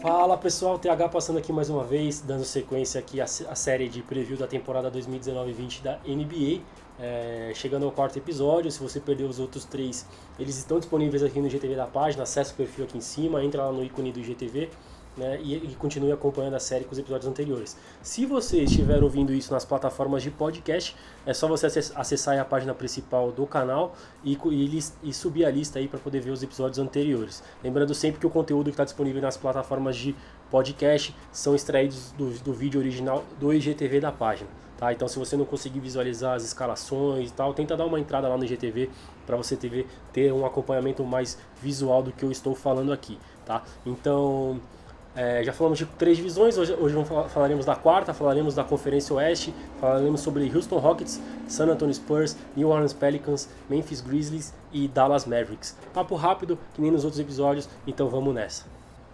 Fala 0.00 0.36
pessoal, 0.36 0.78
TH 0.78 1.08
passando 1.08 1.38
aqui 1.38 1.50
mais 1.50 1.70
uma 1.70 1.82
vez, 1.82 2.20
dando 2.20 2.44
sequência 2.44 2.98
aqui 2.98 3.18
à, 3.18 3.26
série 3.26 3.88
de 3.88 4.02
preview 4.02 4.36
da 4.36 4.46
temporada 4.46 4.90
2019-20 4.90 5.82
da 5.82 5.98
NBA. 6.06 6.60
É, 6.98 7.52
chegando 7.54 7.86
ao 7.86 7.92
quarto 7.92 8.18
episódio, 8.18 8.70
se 8.70 8.78
você 8.78 9.00
perdeu 9.00 9.26
os 9.26 9.38
outros 9.38 9.64
três, 9.64 10.06
eles 10.38 10.58
estão 10.58 10.78
disponíveis 10.78 11.22
aqui 11.22 11.40
no 11.40 11.48
GTV 11.48 11.74
da 11.74 11.86
página, 11.86 12.22
acesse 12.24 12.52
o 12.52 12.56
perfil 12.56 12.84
aqui 12.84 12.98
em 12.98 13.00
cima, 13.00 13.42
entra 13.42 13.64
lá 13.64 13.72
no 13.72 13.82
ícone 13.82 14.12
do 14.12 14.22
GTV 14.22 14.70
né, 15.16 15.40
e, 15.42 15.54
e, 15.54 15.74
continue 15.76 16.12
acompanhando 16.12 16.54
a 16.54 16.60
série 16.60 16.84
com 16.84 16.92
os 16.92 16.98
episódios 16.98 17.28
anteriores. 17.28 17.76
Se 18.02 18.26
você 18.26 18.62
estiver 18.62 19.02
ouvindo 19.02 19.32
isso 19.32 19.52
nas 19.52 19.64
plataformas 19.64 20.22
de 20.22 20.30
podcast, 20.30 20.94
é 21.24 21.32
só 21.32 21.48
você 21.48 21.66
acessar 21.66 22.38
a 22.38 22.44
página 22.44 22.74
principal 22.74 23.32
do 23.32 23.46
canal 23.46 23.96
e, 24.22 24.38
e, 24.50 24.78
e 25.02 25.12
subir 25.12 25.44
a 25.44 25.50
lista 25.50 25.78
aí 25.78 25.88
para 25.88 25.98
poder 25.98 26.20
ver 26.20 26.30
os 26.30 26.42
episódios 26.42 26.78
anteriores. 26.78 27.42
Lembrando 27.64 27.94
sempre 27.94 28.20
que 28.20 28.26
o 28.26 28.30
conteúdo 28.30 28.66
que 28.66 28.72
está 28.72 28.84
disponível 28.84 29.22
nas 29.22 29.36
plataformas 29.36 29.96
de 29.96 30.14
podcast 30.50 31.14
são 31.32 31.54
extraídos 31.54 32.12
do, 32.12 32.30
do 32.40 32.52
vídeo 32.52 32.78
original 32.78 33.24
do 33.40 33.52
IGTV 33.52 34.00
da 34.00 34.12
página. 34.12 34.50
Tá? 34.76 34.92
Então, 34.92 35.08
se 35.08 35.18
você 35.18 35.36
não 35.36 35.46
conseguir 35.46 35.80
visualizar 35.80 36.34
as 36.34 36.44
escalações 36.44 37.30
e 37.30 37.32
tal, 37.32 37.54
tenta 37.54 37.76
dar 37.76 37.86
uma 37.86 37.98
entrada 37.98 38.28
lá 38.28 38.36
no 38.36 38.44
IGTV 38.44 38.90
para 39.26 39.36
você 39.36 39.56
ter, 39.56 39.86
ter 40.12 40.32
um 40.32 40.44
acompanhamento 40.44 41.02
mais 41.02 41.38
visual 41.62 42.02
do 42.02 42.12
que 42.12 42.22
eu 42.22 42.30
estou 42.30 42.54
falando 42.54 42.92
aqui. 42.92 43.18
Tá? 43.46 43.62
Então, 43.86 44.60
é, 45.16 45.42
já 45.42 45.52
falamos 45.52 45.78
de 45.78 45.86
três 45.86 46.18
divisões, 46.18 46.58
hoje, 46.58 46.74
hoje 46.74 46.94
vamos, 46.94 47.32
falaremos 47.32 47.64
da 47.64 47.74
quarta, 47.74 48.12
falaremos 48.12 48.54
da 48.54 48.62
Conferência 48.62 49.14
Oeste, 49.16 49.54
falaremos 49.80 50.20
sobre 50.20 50.50
Houston 50.54 50.78
Rockets, 50.78 51.20
San 51.48 51.66
Antonio 51.66 51.94
Spurs, 51.94 52.36
New 52.54 52.68
Orleans 52.68 52.92
Pelicans, 52.92 53.48
Memphis 53.68 54.02
Grizzlies 54.02 54.52
e 54.72 54.86
Dallas 54.86 55.24
Mavericks. 55.24 55.74
Papo 55.94 56.14
rápido, 56.16 56.58
que 56.74 56.82
nem 56.82 56.90
nos 56.90 57.02
outros 57.04 57.18
episódios, 57.18 57.66
então 57.86 58.10
vamos 58.10 58.34
nessa. 58.34 58.64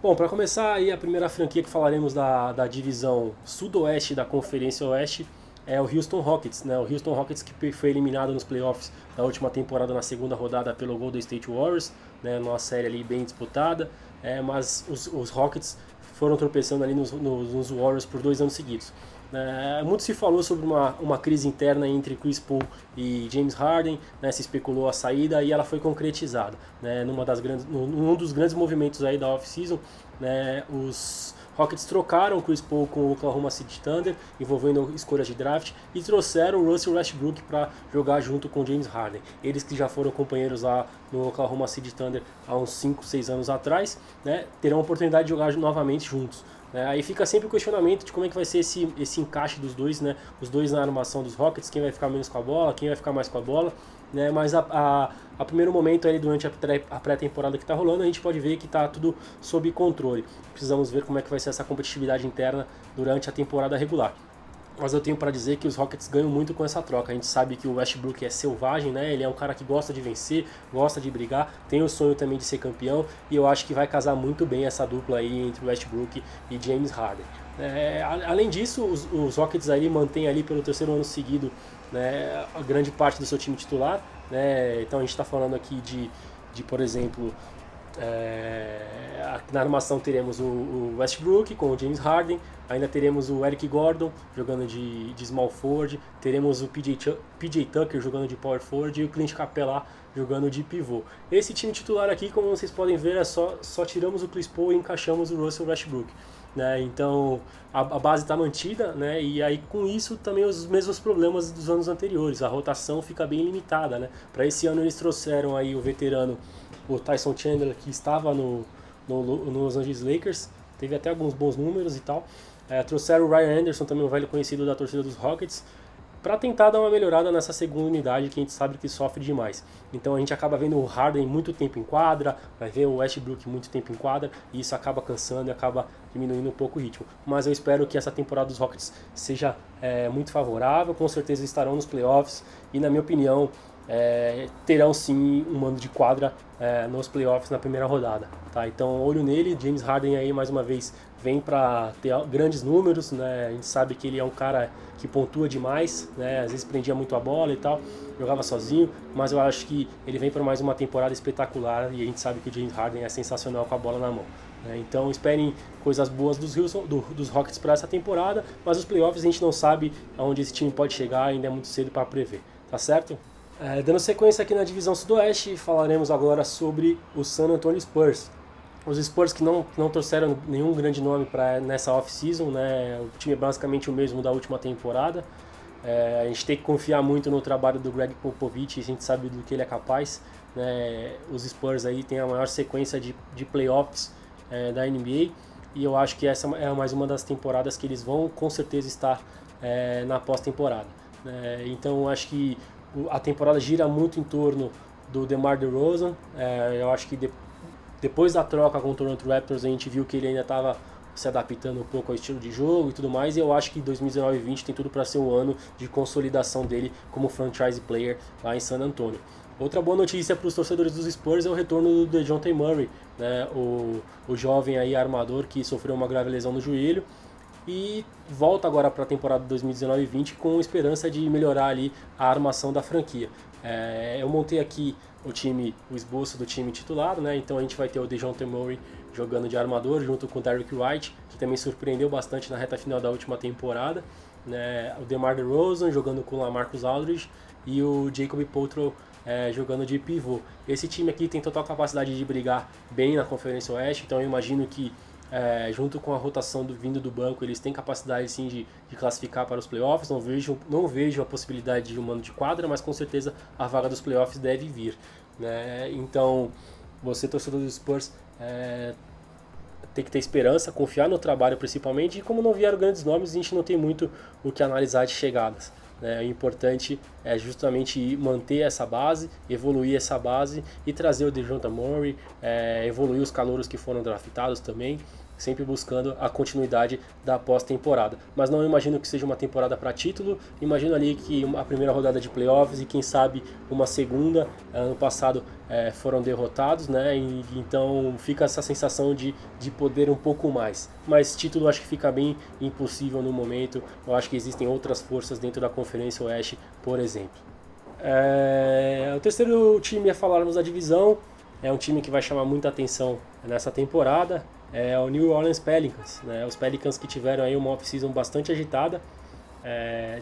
Bom, 0.01 0.13
para 0.13 0.27
começar 0.27 0.73
aí 0.73 0.91
a 0.91 0.97
primeira 0.97 1.29
franquia 1.29 1.63
que 1.63 1.69
falaremos 1.69 2.13
da, 2.13 2.51
da 2.51 2.67
divisão 2.67 3.31
sudoeste 3.45 4.13
da 4.13 4.25
Conferência 4.25 4.85
Oeste 4.85 5.25
é 5.65 5.79
o 5.81 5.85
Houston 5.85 6.19
Rockets, 6.19 6.63
né? 6.63 6.77
O 6.77 6.81
Houston 6.81 7.13
Rockets 7.13 7.41
que 7.41 7.71
foi 7.71 7.89
eliminado 7.89 8.33
nos 8.33 8.43
playoffs 8.43 8.91
da 9.15 9.23
última 9.23 9.49
temporada 9.49 9.93
na 9.93 10.01
segunda 10.01 10.35
rodada 10.35 10.73
pelo 10.73 10.97
Golden 10.97 11.19
State 11.19 11.49
Warriors, 11.49 11.93
né? 12.21 12.37
Numa 12.37 12.59
série 12.59 12.87
ali 12.87 13.03
bem 13.03 13.23
disputada, 13.23 13.89
é, 14.21 14.41
mas 14.41 14.85
os, 14.89 15.07
os 15.07 15.29
Rockets 15.29 15.77
foram 16.13 16.37
tropeçando 16.37 16.83
ali 16.83 16.93
nos, 16.93 17.11
nos, 17.11 17.53
nos 17.53 17.69
Warriors 17.69 18.05
por 18.05 18.21
dois 18.21 18.39
anos 18.41 18.53
seguidos. 18.53 18.93
É, 19.33 19.81
muito 19.83 20.03
se 20.03 20.13
falou 20.13 20.43
sobre 20.43 20.63
uma, 20.63 20.91
uma 20.99 21.17
crise 21.17 21.47
interna 21.47 21.87
entre 21.87 22.15
Chris 22.15 22.37
Paul 22.39 22.61
e 22.95 23.27
James 23.31 23.55
Harden, 23.55 23.99
né, 24.21 24.31
se 24.31 24.41
especulou 24.41 24.87
a 24.87 24.93
saída 24.93 25.41
e 25.41 25.51
ela 25.51 25.63
foi 25.63 25.79
concretizada. 25.79 26.55
Né, 26.81 27.03
numa 27.03 27.25
das 27.25 27.39
grandes, 27.39 27.65
num 27.65 28.15
dos 28.15 28.31
grandes 28.31 28.53
movimentos 28.53 29.03
aí 29.03 29.17
da 29.17 29.27
off-season, 29.27 29.79
né, 30.19 30.63
os 30.69 31.33
Rockets 31.55 31.85
trocaram 31.85 32.37
o 32.37 32.41
Chris 32.41 32.61
Paul 32.61 32.87
com 32.87 33.01
o 33.01 33.11
Oklahoma 33.11 33.51
City 33.51 33.79
Thunder, 33.79 34.15
envolvendo 34.39 34.91
escolhas 34.95 35.27
de 35.27 35.35
draft, 35.35 35.71
e 35.93 36.01
trouxeram 36.01 36.59
o 36.59 36.65
Russell 36.65 36.93
Westbrook 36.93 37.41
para 37.43 37.69
jogar 37.91 38.21
junto 38.21 38.49
com 38.49 38.65
James 38.65 38.87
Harden. 38.87 39.21
Eles 39.43 39.63
que 39.63 39.75
já 39.75 39.87
foram 39.87 40.11
companheiros 40.11 40.63
lá 40.63 40.87
no 41.11 41.27
Oklahoma 41.27 41.67
City 41.67 41.93
Thunder 41.93 42.23
há 42.47 42.55
uns 42.57 42.71
5, 42.71 43.05
6 43.05 43.29
anos 43.29 43.49
atrás, 43.49 43.99
né, 44.25 44.45
terão 44.61 44.77
a 44.77 44.81
oportunidade 44.81 45.25
de 45.25 45.29
jogar 45.29 45.53
novamente 45.53 46.09
juntos. 46.09 46.43
É, 46.73 46.85
aí 46.85 47.03
fica 47.03 47.25
sempre 47.25 47.47
o 47.47 47.49
questionamento 47.49 48.03
de 48.03 48.11
como 48.11 48.25
é 48.25 48.29
que 48.29 48.33
vai 48.33 48.45
ser 48.45 48.59
esse, 48.59 48.91
esse 48.97 49.21
encaixe 49.21 49.59
dos 49.59 49.75
dois, 49.75 50.01
né? 50.01 50.15
Os 50.41 50.49
dois 50.49 50.71
na 50.71 50.81
armação 50.81 51.21
dos 51.21 51.35
Rockets, 51.35 51.69
quem 51.69 51.81
vai 51.81 51.91
ficar 51.91 52.09
menos 52.09 52.27
com 52.27 52.39
a 52.39 52.41
bola, 52.41 52.73
quem 52.73 52.87
vai 52.89 52.95
ficar 52.95 53.13
mais 53.13 53.27
com 53.27 53.37
a 53.37 53.41
bola. 53.41 53.71
Né? 54.11 54.31
Mas 54.31 54.53
a, 54.53 54.65
a, 54.69 55.09
a 55.37 55.45
primeiro 55.45 55.71
momento 55.71 56.07
aí 56.07 56.17
durante 56.17 56.47
a 56.47 56.99
pré-temporada 56.99 57.57
que 57.57 57.63
está 57.63 57.73
rolando, 57.73 58.03
a 58.03 58.05
gente 58.05 58.21
pode 58.21 58.39
ver 58.39 58.57
que 58.57 58.65
está 58.65 58.87
tudo 58.87 59.15
sob 59.41 59.71
controle. 59.71 60.25
Precisamos 60.51 60.89
ver 60.89 61.03
como 61.03 61.19
é 61.19 61.21
que 61.21 61.29
vai 61.29 61.39
ser 61.39 61.49
essa 61.49 61.63
competitividade 61.63 62.25
interna 62.25 62.67
durante 62.95 63.29
a 63.29 63.31
temporada 63.31 63.77
regular 63.77 64.13
mas 64.77 64.93
eu 64.93 64.99
tenho 64.99 65.15
para 65.15 65.31
dizer 65.31 65.57
que 65.57 65.67
os 65.67 65.75
Rockets 65.75 66.07
ganham 66.07 66.29
muito 66.29 66.53
com 66.53 66.65
essa 66.65 66.81
troca. 66.81 67.11
A 67.11 67.15
gente 67.15 67.25
sabe 67.25 67.55
que 67.55 67.67
o 67.67 67.75
Westbrook 67.75 68.25
é 68.25 68.29
selvagem, 68.29 68.91
né? 68.91 69.13
Ele 69.13 69.23
é 69.23 69.29
um 69.29 69.33
cara 69.33 69.53
que 69.53 69.63
gosta 69.63 69.93
de 69.93 70.01
vencer, 70.01 70.45
gosta 70.71 70.99
de 70.99 71.09
brigar, 71.11 71.53
tem 71.69 71.81
o 71.81 71.89
sonho 71.89 72.15
também 72.15 72.37
de 72.37 72.43
ser 72.43 72.57
campeão 72.57 73.05
e 73.29 73.35
eu 73.35 73.47
acho 73.47 73.65
que 73.65 73.73
vai 73.73 73.87
casar 73.87 74.15
muito 74.15 74.45
bem 74.45 74.65
essa 74.65 74.85
dupla 74.85 75.19
aí 75.19 75.47
entre 75.47 75.65
Westbrook 75.65 76.23
e 76.49 76.59
James 76.61 76.91
Harden. 76.91 77.25
É, 77.59 78.01
além 78.25 78.49
disso, 78.49 78.83
os, 78.83 79.07
os, 79.11 79.35
Rockets 79.35 79.69
aí 79.69 79.87
mantêm 79.87 80.27
ali 80.27 80.41
pelo 80.41 80.63
terceiro 80.63 80.91
ano 80.93 81.03
seguido 81.03 81.51
né, 81.91 82.45
a 82.55 82.61
grande 82.61 82.89
parte 82.89 83.19
do 83.19 83.25
seu 83.25 83.37
time 83.37 83.55
titular. 83.55 84.01
Né? 84.31 84.81
Então 84.81 84.99
a 84.99 85.01
gente 85.03 85.11
está 85.11 85.23
falando 85.23 85.55
aqui 85.55 85.75
de, 85.81 86.09
de 86.53 86.63
por 86.63 86.81
exemplo, 86.81 87.31
é, 87.99 89.39
na 89.51 89.59
armação 89.59 89.99
teremos 89.99 90.39
o, 90.39 90.43
o, 90.43 90.95
Westbrook 90.97 91.53
com 91.55 91.71
o 91.71 91.77
James 91.77 91.99
Harden, 91.99 92.39
ainda 92.67 92.87
teremos 92.87 93.29
o 93.29 93.45
Eric 93.45 93.67
Gordon 93.67 94.11
jogando 94.35 94.65
de, 94.65 95.13
de 95.13 95.25
small 95.25 95.49
forward, 95.49 95.99
teremos 96.21 96.61
o 96.61 96.67
PJ, 96.67 97.17
PJ 97.39 97.65
Tucker 97.65 98.01
jogando 98.01 98.27
de 98.27 98.35
power 98.35 98.59
forward 98.59 98.99
e 98.99 99.03
o 99.03 99.09
Clint 99.09 99.33
Capela 99.33 99.85
jogando 100.15 100.49
de 100.49 100.63
pivô. 100.63 101.03
Esse 101.31 101.53
time 101.53 101.71
titular 101.71 102.09
aqui, 102.09 102.29
como 102.31 102.49
vocês 102.49 102.71
podem 102.71 102.97
ver, 102.97 103.17
é 103.17 103.23
só, 103.23 103.57
só 103.61 103.85
tiramos 103.85 104.23
o 104.23 104.27
Chris 104.27 104.47
Paul 104.47 104.71
e 104.71 104.75
encaixamos 104.75 105.31
o 105.31 105.35
Russell 105.35 105.67
Westbrook. 105.67 106.07
Né? 106.55 106.81
Então 106.81 107.41
a, 107.73 107.79
a 107.81 107.99
base 107.99 108.23
está 108.23 108.37
mantida, 108.37 108.91
né? 108.91 109.21
e 109.21 109.41
aí 109.41 109.61
com 109.69 109.87
isso 109.87 110.17
também 110.17 110.45
os 110.45 110.67
mesmos 110.67 110.99
problemas 110.99 111.51
dos 111.51 111.67
anos 111.69 111.87
anteriores, 111.87 112.43
a 112.43 112.47
rotação 112.47 113.01
fica 113.01 113.25
bem 113.25 113.43
limitada. 113.43 113.97
Né? 113.97 114.09
Para 114.31 114.45
esse 114.45 114.67
ano 114.67 114.81
eles 114.81 114.95
trouxeram 114.95 115.57
aí 115.57 115.75
o 115.75 115.81
veterano 115.81 116.37
o 116.87 116.99
Tyson 116.99 117.35
Chandler, 117.35 117.75
que 117.75 117.89
estava 117.89 118.33
no, 118.33 118.65
no, 119.07 119.23
no 119.23 119.63
Los 119.63 119.77
Angeles 119.77 120.01
Lakers, 120.01 120.49
teve 120.77 120.95
até 120.95 121.09
alguns 121.09 121.33
bons 121.33 121.55
números 121.55 121.95
e 121.95 122.01
tal. 122.01 122.25
É, 122.69 122.81
trouxeram 122.83 123.25
o 123.25 123.29
Ryan 123.29 123.59
Anderson, 123.59 123.85
também 123.85 124.03
um 124.03 124.09
velho 124.09 124.27
conhecido 124.27 124.65
da 124.65 124.75
torcida 124.75 125.03
dos 125.03 125.15
Rockets, 125.15 125.63
para 126.23 126.37
tentar 126.37 126.69
dar 126.69 126.79
uma 126.79 126.89
melhorada 126.89 127.31
nessa 127.33 127.51
segunda 127.51 127.87
unidade 127.87 128.29
que 128.29 128.39
a 128.39 128.43
gente 128.43 128.53
sabe 128.53 128.77
que 128.77 128.87
sofre 128.87 129.21
demais. 129.21 129.63
Então 129.93 130.15
a 130.15 130.19
gente 130.19 130.33
acaba 130.33 130.57
vendo 130.57 130.79
o 130.79 130.85
Harden 130.85 131.27
muito 131.27 131.51
tempo 131.51 131.77
em 131.77 131.83
quadra, 131.83 132.37
vai 132.57 132.69
ver 132.71 132.85
o 132.85 132.95
Westbrook 132.95 133.47
muito 133.49 133.69
tempo 133.69 133.91
em 133.91 133.95
quadra, 133.95 134.31
e 134.53 134.61
isso 134.61 134.73
acaba 134.73 135.01
cansando 135.01 135.49
e 135.49 135.51
acaba 135.51 135.85
diminuindo 136.13 136.47
um 136.47 136.53
pouco 136.53 136.79
o 136.79 136.81
ritmo. 136.81 137.05
Mas 137.25 137.45
eu 137.45 137.51
espero 137.51 137.85
que 137.85 137.97
essa 137.97 138.09
temporada 138.09 138.47
dos 138.47 138.57
Rockets 138.57 138.93
seja 139.13 139.57
é, 139.81 140.07
muito 140.07 140.31
favorável, 140.31 140.93
com 140.93 141.07
certeza 141.09 141.43
estarão 141.43 141.75
nos 141.75 141.85
playoffs, 141.85 142.41
e 142.73 142.79
na 142.79 142.89
minha 142.89 143.01
opinião, 143.01 143.49
é, 143.87 144.47
terão 144.65 144.93
sim 144.93 145.45
um 145.49 145.57
mando 145.57 145.79
de 145.79 145.89
quadra 145.89 146.33
é, 146.59 146.87
nos 146.87 147.07
playoffs 147.07 147.49
na 147.49 147.59
primeira 147.59 147.85
rodada. 147.85 148.27
Tá? 148.51 148.67
Então, 148.67 149.01
olho 149.01 149.23
nele. 149.23 149.57
James 149.59 149.81
Harden 149.81 150.15
aí 150.15 150.31
mais 150.31 150.49
uma 150.49 150.63
vez 150.63 150.93
vem 151.21 151.39
para 151.39 151.91
ter 152.01 152.13
grandes 152.27 152.63
números. 152.63 153.11
Né? 153.11 153.47
A 153.47 153.51
gente 153.51 153.65
sabe 153.65 153.95
que 153.95 154.07
ele 154.07 154.19
é 154.19 154.23
um 154.23 154.29
cara 154.29 154.69
que 154.97 155.07
pontua 155.07 155.49
demais, 155.49 156.09
né? 156.17 156.41
às 156.41 156.51
vezes 156.51 156.63
prendia 156.63 156.95
muito 156.95 157.13
a 157.13 157.19
bola 157.19 157.51
e 157.51 157.57
tal, 157.57 157.81
jogava 158.17 158.41
sozinho, 158.41 158.89
mas 159.13 159.33
eu 159.33 159.39
acho 159.41 159.65
que 159.65 159.85
ele 160.07 160.17
vem 160.17 160.31
para 160.31 160.41
mais 160.41 160.61
uma 160.61 160.73
temporada 160.73 161.11
espetacular 161.11 161.93
e 161.93 162.01
a 162.01 162.05
gente 162.05 162.21
sabe 162.21 162.39
que 162.39 162.49
o 162.49 162.53
James 162.53 162.71
Harden 162.71 163.03
é 163.03 163.09
sensacional 163.09 163.65
com 163.65 163.75
a 163.75 163.77
bola 163.77 163.99
na 163.99 164.09
mão. 164.09 164.23
Né? 164.63 164.77
Então 164.77 165.11
esperem 165.11 165.53
coisas 165.83 166.07
boas 166.07 166.37
dos, 166.37 166.55
Houston, 166.55 166.85
do, 166.85 167.01
dos 167.13 167.27
Rockets 167.27 167.57
para 167.57 167.73
essa 167.73 167.85
temporada, 167.85 168.45
mas 168.63 168.77
os 168.77 168.85
playoffs 168.85 169.23
a 169.23 169.25
gente 169.25 169.41
não 169.41 169.51
sabe 169.51 169.91
aonde 170.17 170.41
esse 170.41 170.53
time 170.53 170.71
pode 170.71 170.93
chegar, 170.93 171.25
ainda 171.25 171.47
é 171.47 171.49
muito 171.49 171.67
cedo 171.67 171.91
para 171.91 172.05
prever. 172.05 172.41
Tá 172.71 172.77
certo? 172.77 173.17
É, 173.65 173.81
dando 173.81 173.97
sequência 173.97 174.41
aqui 174.41 174.53
na 174.53 174.65
divisão 174.65 174.93
sudoeste, 174.93 175.55
falaremos 175.55 176.11
agora 176.11 176.43
sobre 176.43 176.99
o 177.15 177.23
San 177.23 177.47
Antonio 177.47 177.79
Spurs. 177.79 178.29
Os 178.85 178.97
Spurs 178.97 179.31
que 179.31 179.41
não, 179.41 179.65
não 179.77 179.89
trouxeram 179.89 180.37
nenhum 180.49 180.73
grande 180.73 181.01
nome 181.01 181.25
para 181.25 181.61
nessa 181.61 181.93
off-season, 181.93 182.51
né? 182.51 182.99
o 182.99 183.17
time 183.17 183.35
é 183.35 183.37
basicamente 183.37 183.89
o 183.89 183.93
mesmo 183.93 184.21
da 184.21 184.29
última 184.33 184.59
temporada. 184.59 185.23
É, 185.81 186.23
a 186.23 186.27
gente 186.27 186.45
tem 186.45 186.57
que 186.57 186.63
confiar 186.63 187.01
muito 187.01 187.31
no 187.31 187.39
trabalho 187.39 187.79
do 187.79 187.89
Greg 187.89 188.13
Popovich, 188.15 188.81
a 188.81 188.83
gente 188.83 189.01
sabe 189.01 189.29
do 189.29 189.41
que 189.43 189.53
ele 189.53 189.61
é 189.61 189.65
capaz. 189.65 190.21
Né? 190.53 191.15
Os 191.31 191.43
Spurs 191.43 191.85
aí 191.85 192.03
têm 192.03 192.19
a 192.19 192.27
maior 192.27 192.49
sequência 192.49 192.99
de, 192.99 193.15
de 193.33 193.45
playoffs 193.45 194.11
é, 194.51 194.73
da 194.73 194.85
NBA 194.85 195.31
e 195.73 195.85
eu 195.85 195.95
acho 195.95 196.17
que 196.17 196.27
essa 196.27 196.53
é 196.57 196.69
mais 196.73 196.91
uma 196.91 197.07
das 197.07 197.23
temporadas 197.23 197.77
que 197.77 197.87
eles 197.87 198.03
vão 198.03 198.27
com 198.27 198.49
certeza 198.49 198.89
estar 198.89 199.21
é, 199.61 200.03
na 200.03 200.19
pós-temporada. 200.19 200.87
Né? 201.23 201.63
Então 201.67 202.09
acho 202.09 202.27
que 202.27 202.57
a 203.09 203.19
temporada 203.19 203.59
gira 203.59 203.87
muito 203.87 204.19
em 204.19 204.23
torno 204.23 204.71
do 205.11 205.25
DeMar 205.25 205.57
DeRozan. 205.57 206.13
É, 206.37 206.79
eu 206.81 206.91
acho 206.91 207.07
que 207.07 207.15
de, 207.15 207.29
depois 208.01 208.33
da 208.33 208.43
troca 208.43 208.79
com 208.79 208.91
o 208.91 208.95
Toronto 208.95 209.27
Raptors 209.27 209.63
a 209.63 209.67
gente 209.67 209.89
viu 209.89 210.05
que 210.05 210.17
ele 210.17 210.27
ainda 210.27 210.41
estava 210.41 210.77
se 211.15 211.27
adaptando 211.27 211.81
um 211.81 211.83
pouco 211.83 212.11
ao 212.11 212.15
estilo 212.15 212.39
de 212.39 212.51
jogo 212.51 212.89
e 212.89 212.93
tudo 212.93 213.09
mais. 213.09 213.37
E 213.37 213.39
eu 213.39 213.53
acho 213.53 213.71
que 213.71 213.79
2019 213.79 214.37
e 214.37 214.39
20 214.39 214.65
tem 214.65 214.75
tudo 214.75 214.89
para 214.89 215.05
ser 215.05 215.19
um 215.19 215.33
ano 215.33 215.55
de 215.77 215.87
consolidação 215.87 216.65
dele 216.65 216.91
como 217.11 217.29
franchise 217.29 217.79
player 217.81 218.17
lá 218.43 218.55
em 218.55 218.59
San 218.59 218.79
Antonio. 218.79 219.19
Outra 219.59 219.81
boa 219.81 219.95
notícia 219.95 220.35
para 220.35 220.47
os 220.47 220.55
torcedores 220.55 220.93
dos 220.93 221.05
Spurs 221.05 221.45
é 221.45 221.49
o 221.49 221.53
retorno 221.53 222.05
do 222.05 222.05
DeJounte 222.07 222.51
Murray, 222.51 222.89
né, 223.19 223.47
o, 223.55 224.01
o 224.27 224.35
jovem 224.35 224.79
aí 224.79 224.95
armador 224.95 225.45
que 225.45 225.63
sofreu 225.63 225.93
uma 225.93 226.07
grave 226.07 226.29
lesão 226.29 226.51
no 226.51 226.59
joelho 226.59 227.03
e 227.67 228.05
volta 228.29 228.67
agora 228.67 228.89
para 228.91 229.03
a 229.03 229.05
temporada 229.05 229.43
2019-20 229.53 230.35
com 230.35 230.59
esperança 230.59 231.09
de 231.09 231.29
melhorar 231.29 231.67
ali 231.67 231.91
a 232.17 232.27
armação 232.29 232.73
da 232.73 232.81
franquia. 232.81 233.29
É, 233.63 234.17
eu 234.19 234.27
montei 234.27 234.59
aqui 234.59 234.95
o 235.25 235.31
time, 235.31 235.73
o 235.89 235.95
esboço 235.95 236.37
do 236.37 236.45
time 236.45 236.71
titular, 236.71 237.19
né? 237.21 237.35
Então 237.37 237.57
a 237.57 237.61
gente 237.61 237.75
vai 237.77 237.87
ter 237.87 237.99
o 237.99 238.05
DeJounte 238.05 238.45
Murray 238.45 238.77
jogando 239.13 239.47
de 239.47 239.55
armador 239.55 240.01
junto 240.01 240.27
com 240.27 240.39
o 240.39 240.41
Derrick 240.41 240.73
White, 240.73 241.15
que 241.29 241.37
também 241.37 241.55
surpreendeu 241.55 242.09
bastante 242.09 242.51
na 242.51 242.57
reta 242.57 242.77
final 242.77 242.99
da 242.99 243.09
última 243.09 243.37
temporada. 243.37 244.03
Né? 244.45 244.93
O 245.01 245.05
DeMar 245.05 245.35
DeRozan 245.35 245.91
jogando 245.91 246.21
com 246.21 246.37
o 246.37 246.39
Lamarcus 246.39 246.83
Aldridge 246.83 247.29
e 247.65 247.81
o 247.81 248.11
Jacob 248.13 248.43
Poultro 248.45 248.93
é, 249.25 249.51
jogando 249.53 249.85
de 249.85 249.97
pivô. 249.97 250.41
Esse 250.67 250.87
time 250.87 251.09
aqui 251.09 251.27
tem 251.27 251.39
total 251.39 251.63
capacidade 251.63 252.15
de 252.15 252.25
brigar 252.25 252.69
bem 252.91 253.15
na 253.15 253.23
Conferência 253.23 253.73
Oeste, 253.73 254.03
então 254.05 254.19
eu 254.19 254.27
imagino 254.27 254.67
que 254.67 254.91
é, 255.31 255.71
junto 255.71 255.99
com 255.99 256.13
a 256.13 256.17
rotação 256.17 256.63
do, 256.63 256.75
vindo 256.75 256.99
do 256.99 257.09
banco, 257.09 257.43
eles 257.43 257.59
têm 257.59 257.73
capacidade 257.73 258.29
sim 258.29 258.47
de, 258.47 258.67
de, 258.89 258.95
classificar 258.95 259.45
para 259.45 259.57
os 259.57 259.65
playoffs. 259.65 260.09
Não 260.09 260.19
vejo, 260.19 260.57
não 260.69 260.87
vejo 260.87 261.21
a 261.21 261.25
possibilidade 261.25 261.93
de 261.93 261.99
um 261.99 262.03
mano 262.03 262.21
de 262.21 262.31
quadra, 262.31 262.67
mas 262.67 262.81
com 262.81 262.93
certeza 262.93 263.33
a 263.57 263.67
vaga 263.67 263.89
dos 263.89 264.01
playoffs 264.01 264.37
deve 264.37 264.67
vir. 264.67 264.97
Né? 265.39 265.91
Então, 265.91 266.51
você, 267.01 267.27
torcedor 267.27 267.59
dos 267.59 267.75
Spurs, 267.75 268.13
é, 268.39 268.93
tem 269.93 270.03
que 270.03 270.11
ter 270.11 270.19
esperança, 270.19 270.71
confiar 270.71 271.09
no 271.09 271.17
trabalho 271.17 271.57
principalmente. 271.57 272.19
E 272.19 272.21
como 272.21 272.41
não 272.41 272.53
vieram 272.53 272.77
grandes 272.77 273.03
nomes, 273.03 273.31
a 273.31 273.33
gente 273.33 273.53
não 273.55 273.63
tem 273.63 273.77
muito 273.77 274.09
o 274.43 274.51
que 274.51 274.61
analisar 274.63 275.05
de 275.05 275.13
chegadas. 275.13 275.71
Né? 276.03 276.19
O 276.19 276.23
importante 276.23 276.99
é 277.23 277.37
justamente 277.37 278.17
manter 278.17 278.59
essa 278.59 278.85
base, 278.85 279.29
evoluir 279.49 279.95
essa 279.95 280.19
base 280.19 280.61
e 280.85 280.91
trazer 280.91 281.23
o 281.23 281.31
DeJounte 281.31 281.69
Murray, 281.69 282.17
é, 282.41 282.85
evoluir 282.85 283.21
os 283.21 283.31
calouros 283.31 283.69
que 283.69 283.77
foram 283.77 284.03
draftados 284.03 284.59
também 284.59 284.99
sempre 285.43 285.63
buscando 285.63 286.15
a 286.19 286.29
continuidade 286.29 286.99
da 287.23 287.37
pós-temporada. 287.37 288.17
Mas 288.35 288.49
não 288.49 288.65
imagino 288.65 288.99
que 288.99 289.07
seja 289.07 289.25
uma 289.25 289.35
temporada 289.35 289.75
para 289.75 289.91
título, 289.91 290.39
imagino 290.61 290.95
ali 290.95 291.15
que 291.15 291.45
a 291.57 291.63
primeira 291.63 291.91
rodada 291.91 292.19
de 292.19 292.29
playoffs 292.29 292.79
e 292.79 292.85
quem 292.85 293.01
sabe 293.01 293.43
uma 293.69 293.85
segunda. 293.85 294.47
Ano 294.73 294.95
passado 294.95 295.43
é, 295.69 295.91
foram 295.91 296.21
derrotados, 296.21 296.87
né? 296.87 297.17
E, 297.17 297.43
então 297.55 298.15
fica 298.17 298.45
essa 298.45 298.61
sensação 298.61 299.13
de, 299.13 299.35
de 299.59 299.69
poder 299.69 300.09
um 300.09 300.15
pouco 300.15 300.49
mais. 300.49 300.89
Mas 301.07 301.35
título 301.35 301.67
acho 301.67 301.81
que 301.81 301.87
fica 301.87 302.11
bem 302.11 302.37
impossível 302.61 303.21
no 303.21 303.31
momento. 303.31 303.83
Eu 304.07 304.15
acho 304.15 304.29
que 304.29 304.35
existem 304.35 304.67
outras 304.67 305.01
forças 305.01 305.39
dentro 305.39 305.59
da 305.61 305.69
Conferência 305.69 306.25
Oeste, 306.25 306.57
por 306.81 306.99
exemplo. 306.99 307.41
É, 307.99 309.13
o 309.15 309.19
terceiro 309.19 309.79
time 309.79 310.09
a 310.09 310.15
falarmos 310.15 310.55
da 310.55 310.61
divisão 310.61 311.17
é 311.61 311.71
um 311.71 311.77
time 311.77 312.01
que 312.01 312.11
vai 312.11 312.21
chamar 312.21 312.43
muita 312.43 312.67
atenção 312.67 313.17
nessa 313.45 313.71
temporada 313.71 314.43
é 314.73 314.97
o 314.97 315.07
New 315.07 315.29
Orleans 315.29 315.59
Pelicans. 315.59 316.21
Né? 316.23 316.45
Os 316.45 316.55
Pelicans 316.55 316.97
que 316.97 317.07
tiveram 317.07 317.43
aí 317.43 317.55
uma 317.55 317.69
off-season 317.69 318.09
bastante 318.09 318.51
agitada, 318.51 319.01
é, 319.63 320.19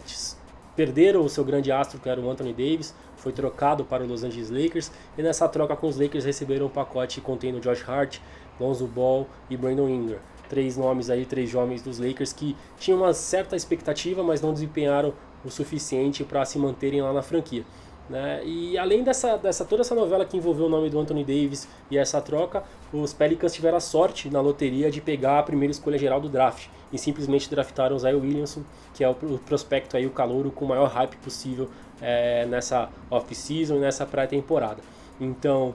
perderam 0.76 1.24
o 1.24 1.28
seu 1.28 1.44
grande 1.44 1.72
astro, 1.72 1.98
que 1.98 2.08
era 2.08 2.20
o 2.20 2.30
Anthony 2.30 2.52
Davis, 2.52 2.94
foi 3.16 3.32
trocado 3.32 3.84
para 3.84 4.02
o 4.02 4.06
Los 4.06 4.22
Angeles 4.22 4.50
Lakers, 4.50 4.92
e 5.16 5.22
nessa 5.22 5.48
troca 5.48 5.74
com 5.74 5.88
os 5.88 5.98
Lakers 5.98 6.24
receberam 6.24 6.66
um 6.66 6.68
pacote 6.68 7.20
contendo 7.20 7.60
Josh 7.60 7.88
Hart, 7.88 8.18
Lonzo 8.60 8.86
Ball 8.86 9.26
e 9.48 9.56
Brandon 9.56 9.88
Ingram. 9.88 10.18
Três 10.48 10.76
nomes 10.76 11.08
aí, 11.08 11.24
três 11.24 11.48
jovens 11.48 11.82
dos 11.82 11.98
Lakers 11.98 12.32
que 12.32 12.54
tinham 12.78 12.98
uma 12.98 13.14
certa 13.14 13.56
expectativa, 13.56 14.22
mas 14.22 14.42
não 14.42 14.52
desempenharam 14.52 15.14
o 15.44 15.50
suficiente 15.50 16.24
para 16.24 16.44
se 16.44 16.58
manterem 16.58 17.00
lá 17.00 17.12
na 17.12 17.22
franquia. 17.22 17.64
Né? 18.12 18.42
E 18.44 18.76
além 18.76 19.02
dessa, 19.02 19.38
dessa 19.38 19.64
toda 19.64 19.80
essa 19.80 19.94
novela 19.94 20.26
que 20.26 20.36
envolveu 20.36 20.66
o 20.66 20.68
nome 20.68 20.90
do 20.90 21.00
Anthony 21.00 21.24
Davis 21.24 21.66
e 21.90 21.96
essa 21.96 22.20
troca, 22.20 22.62
os 22.92 23.14
Pelicans 23.14 23.54
tiveram 23.54 23.78
a 23.78 23.80
sorte 23.80 24.28
na 24.28 24.38
loteria 24.38 24.90
de 24.90 25.00
pegar 25.00 25.38
a 25.38 25.42
primeira 25.42 25.70
escolha 25.70 25.96
geral 25.96 26.20
do 26.20 26.28
draft 26.28 26.66
e 26.92 26.98
simplesmente 26.98 27.48
draftaram 27.48 27.96
o 27.96 27.98
Zion 27.98 28.20
Williamson, 28.20 28.64
que 28.92 29.02
é 29.02 29.08
o, 29.08 29.14
prospecto 29.14 29.96
aí, 29.96 30.04
o 30.04 30.10
calouro 30.10 30.50
com 30.50 30.66
o 30.66 30.68
maior 30.68 30.90
hype 30.90 31.16
possível 31.16 31.70
é, 32.02 32.44
nessa 32.44 32.90
off-season 33.10 33.76
e 33.76 33.78
nessa 33.78 34.04
pré-temporada. 34.04 34.82
Então, 35.18 35.72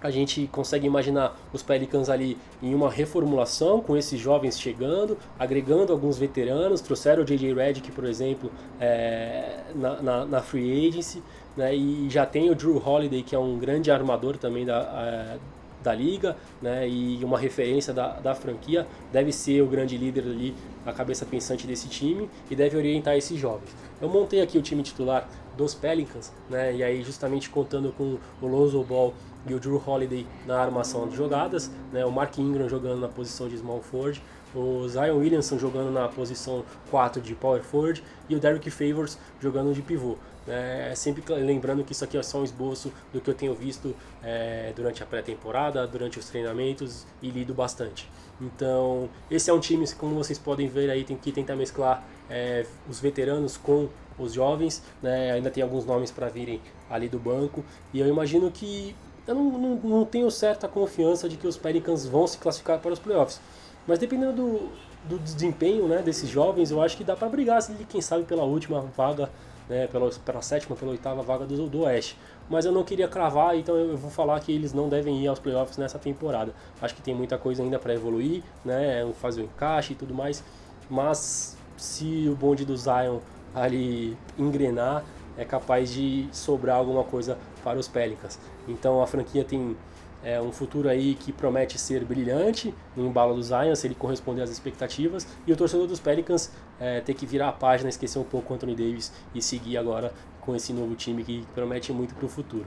a 0.00 0.10
gente 0.10 0.46
consegue 0.52 0.86
imaginar 0.86 1.36
os 1.52 1.62
Pelicans 1.62 2.08
ali 2.08 2.38
em 2.62 2.74
uma 2.74 2.90
reformulação, 2.90 3.80
com 3.80 3.96
esses 3.96 4.20
jovens 4.20 4.58
chegando, 4.58 5.18
agregando 5.38 5.92
alguns 5.92 6.18
veteranos, 6.18 6.80
trouxeram 6.80 7.22
o 7.22 7.26
J.J. 7.26 7.52
Redick, 7.54 7.90
por 7.92 8.04
exemplo, 8.04 8.50
é, 8.80 9.60
na, 9.74 10.02
na, 10.02 10.24
na, 10.26 10.40
free 10.42 10.88
agency, 10.88 11.22
né, 11.56 11.74
e 11.74 12.08
já 12.10 12.26
tem 12.26 12.50
o 12.50 12.54
Drew 12.54 12.76
Holiday, 12.84 13.22
que 13.22 13.34
é 13.34 13.38
um 13.38 13.58
grande 13.58 13.90
armador 13.90 14.36
também 14.36 14.64
da, 14.64 14.78
a, 14.78 15.36
da 15.82 15.94
liga, 15.94 16.36
né, 16.60 16.88
e 16.88 17.24
uma 17.24 17.38
referência 17.38 17.94
da, 17.94 18.20
da 18.20 18.34
franquia, 18.34 18.86
deve 19.12 19.32
ser 19.32 19.62
o 19.62 19.66
grande 19.66 19.96
líder 19.96 20.24
ali, 20.24 20.54
a 20.84 20.92
cabeça 20.92 21.24
pensante 21.24 21.66
desse 21.66 21.88
time, 21.88 22.28
e 22.50 22.56
deve 22.56 22.76
orientar 22.76 23.16
esses 23.16 23.38
jovens. 23.38 23.74
Eu 24.00 24.08
montei 24.08 24.42
aqui 24.42 24.58
o 24.58 24.62
time 24.62 24.82
titular 24.82 25.28
dos 25.56 25.74
Pelicans, 25.74 26.32
né, 26.50 26.74
e 26.74 26.82
aí 26.82 27.02
justamente 27.02 27.48
contando 27.48 27.92
com 27.92 28.18
o 28.42 28.46
Lonzo 28.46 28.82
Ball 28.82 29.14
e 29.48 29.54
o 29.54 29.60
Drew 29.60 29.80
Holiday 29.84 30.26
na 30.44 30.58
armação 30.58 31.08
de 31.08 31.16
jogadas, 31.16 31.70
né, 31.92 32.04
o 32.04 32.10
Mark 32.10 32.36
Ingram 32.38 32.68
jogando 32.68 33.00
na 33.00 33.08
posição 33.08 33.48
de 33.48 33.56
small 33.56 33.80
forward, 33.80 34.20
o 34.54 34.88
Zion 34.88 35.18
Williamson 35.18 35.58
jogando 35.58 35.90
na 35.90 36.08
posição 36.08 36.64
4 36.90 37.20
de 37.20 37.34
power 37.34 37.62
forward 37.62 38.02
e 38.28 38.34
o 38.34 38.40
Derrick 38.40 38.70
Favors 38.70 39.18
jogando 39.40 39.72
de 39.74 39.82
pivô. 39.82 40.16
É, 40.48 40.92
sempre 40.94 41.22
lembrando 41.34 41.82
que 41.82 41.92
isso 41.92 42.04
aqui 42.04 42.16
é 42.16 42.22
só 42.22 42.38
um 42.38 42.44
esboço 42.44 42.92
do 43.12 43.20
que 43.20 43.28
eu 43.28 43.34
tenho 43.34 43.54
visto 43.54 43.94
é, 44.22 44.72
durante 44.76 45.02
a 45.02 45.06
pré-temporada, 45.06 45.86
durante 45.86 46.18
os 46.18 46.28
treinamentos 46.28 47.06
e 47.20 47.30
lido 47.30 47.52
bastante. 47.52 48.08
Então, 48.40 49.08
esse 49.30 49.50
é 49.50 49.52
um 49.52 49.60
time, 49.60 49.86
como 49.94 50.14
vocês 50.14 50.38
podem 50.38 50.68
ver 50.68 50.90
aí, 50.90 51.04
tem 51.04 51.16
que 51.16 51.32
tentar 51.32 51.56
mesclar 51.56 52.04
é, 52.28 52.66
os 52.88 53.00
veteranos 53.00 53.56
com 53.56 53.88
os 54.18 54.32
jovens, 54.32 54.82
né? 55.02 55.32
ainda 55.32 55.50
tem 55.50 55.62
alguns 55.62 55.84
nomes 55.84 56.10
para 56.10 56.28
virem 56.28 56.60
ali 56.88 57.08
do 57.08 57.18
banco, 57.18 57.64
e 57.92 58.00
eu 58.00 58.06
imagino 58.06 58.50
que 58.50 58.94
eu 59.26 59.34
não, 59.34 59.44
não, 59.44 59.74
não, 59.76 60.04
tenho 60.04 60.30
certa 60.30 60.68
confiança 60.68 61.28
de 61.28 61.36
que 61.36 61.46
os 61.46 61.56
Pelicans 61.56 62.06
vão 62.06 62.26
se 62.26 62.38
classificar 62.38 62.78
para 62.78 62.92
os 62.92 62.98
playoffs. 62.98 63.40
Mas 63.86 63.98
dependendo 63.98 64.32
do, 64.32 64.68
do 65.08 65.18
desempenho 65.18 65.88
né, 65.88 66.00
desses 66.00 66.28
jovens, 66.28 66.70
eu 66.70 66.80
acho 66.80 66.96
que 66.96 67.02
dá 67.02 67.16
para 67.16 67.28
brigar, 67.28 67.58
assim, 67.58 67.74
quem 67.88 68.00
sabe, 68.00 68.24
pela 68.24 68.44
última 68.44 68.80
vaga, 68.96 69.28
né, 69.68 69.86
pela, 69.86 70.10
pela 70.24 70.42
sétima, 70.42 70.76
pela 70.76 70.90
oitava 70.90 71.22
vaga 71.22 71.44
do, 71.44 71.68
do 71.68 71.80
Oeste. 71.82 72.16
Mas 72.48 72.64
eu 72.64 72.72
não 72.72 72.84
queria 72.84 73.08
cravar, 73.08 73.56
então 73.56 73.76
eu 73.76 73.96
vou 73.96 74.10
falar 74.10 74.38
que 74.40 74.52
eles 74.52 74.72
não 74.72 74.88
devem 74.88 75.22
ir 75.22 75.26
aos 75.26 75.38
playoffs 75.38 75.76
nessa 75.76 75.98
temporada. 75.98 76.52
Acho 76.80 76.94
que 76.94 77.02
tem 77.02 77.14
muita 77.14 77.36
coisa 77.36 77.62
ainda 77.62 77.78
para 77.78 77.92
evoluir, 77.94 78.42
né, 78.64 79.06
fazer 79.20 79.42
o 79.42 79.44
encaixe 79.44 79.92
e 79.92 79.96
tudo 79.96 80.14
mais. 80.14 80.44
Mas 80.88 81.56
se 81.76 82.28
o 82.28 82.36
bonde 82.36 82.64
do 82.64 82.76
Zion 82.76 83.18
ali 83.54 84.16
engrenar, 84.38 85.04
é 85.36 85.44
capaz 85.44 85.92
de 85.92 86.28
sobrar 86.32 86.76
alguma 86.76 87.04
coisa 87.04 87.36
para 87.62 87.78
os 87.78 87.88
Pelicans. 87.88 88.38
Então 88.66 89.02
a 89.02 89.06
franquia 89.06 89.44
tem 89.44 89.76
é, 90.26 90.42
um 90.42 90.50
futuro 90.50 90.88
aí 90.88 91.14
que 91.14 91.32
promete 91.32 91.78
ser 91.78 92.04
brilhante 92.04 92.74
no 92.96 93.06
embalo 93.06 93.32
do 93.32 93.40
Zion, 93.40 93.76
se 93.76 93.86
ele 93.86 93.94
corresponder 93.94 94.42
às 94.42 94.50
expectativas, 94.50 95.24
e 95.46 95.52
o 95.52 95.56
torcedor 95.56 95.86
dos 95.86 96.00
Pelicans 96.00 96.50
é, 96.80 97.00
ter 97.00 97.14
que 97.14 97.24
virar 97.24 97.50
a 97.50 97.52
página, 97.52 97.88
esquecer 97.88 98.18
um 98.18 98.24
pouco 98.24 98.52
o 98.52 98.56
Anthony 98.56 98.74
Davis 98.74 99.12
e 99.32 99.40
seguir 99.40 99.76
agora 99.76 100.12
com 100.40 100.56
esse 100.56 100.72
novo 100.72 100.96
time 100.96 101.22
que 101.22 101.46
promete 101.54 101.92
muito 101.92 102.12
para 102.16 102.26
o 102.26 102.28
futuro. 102.28 102.66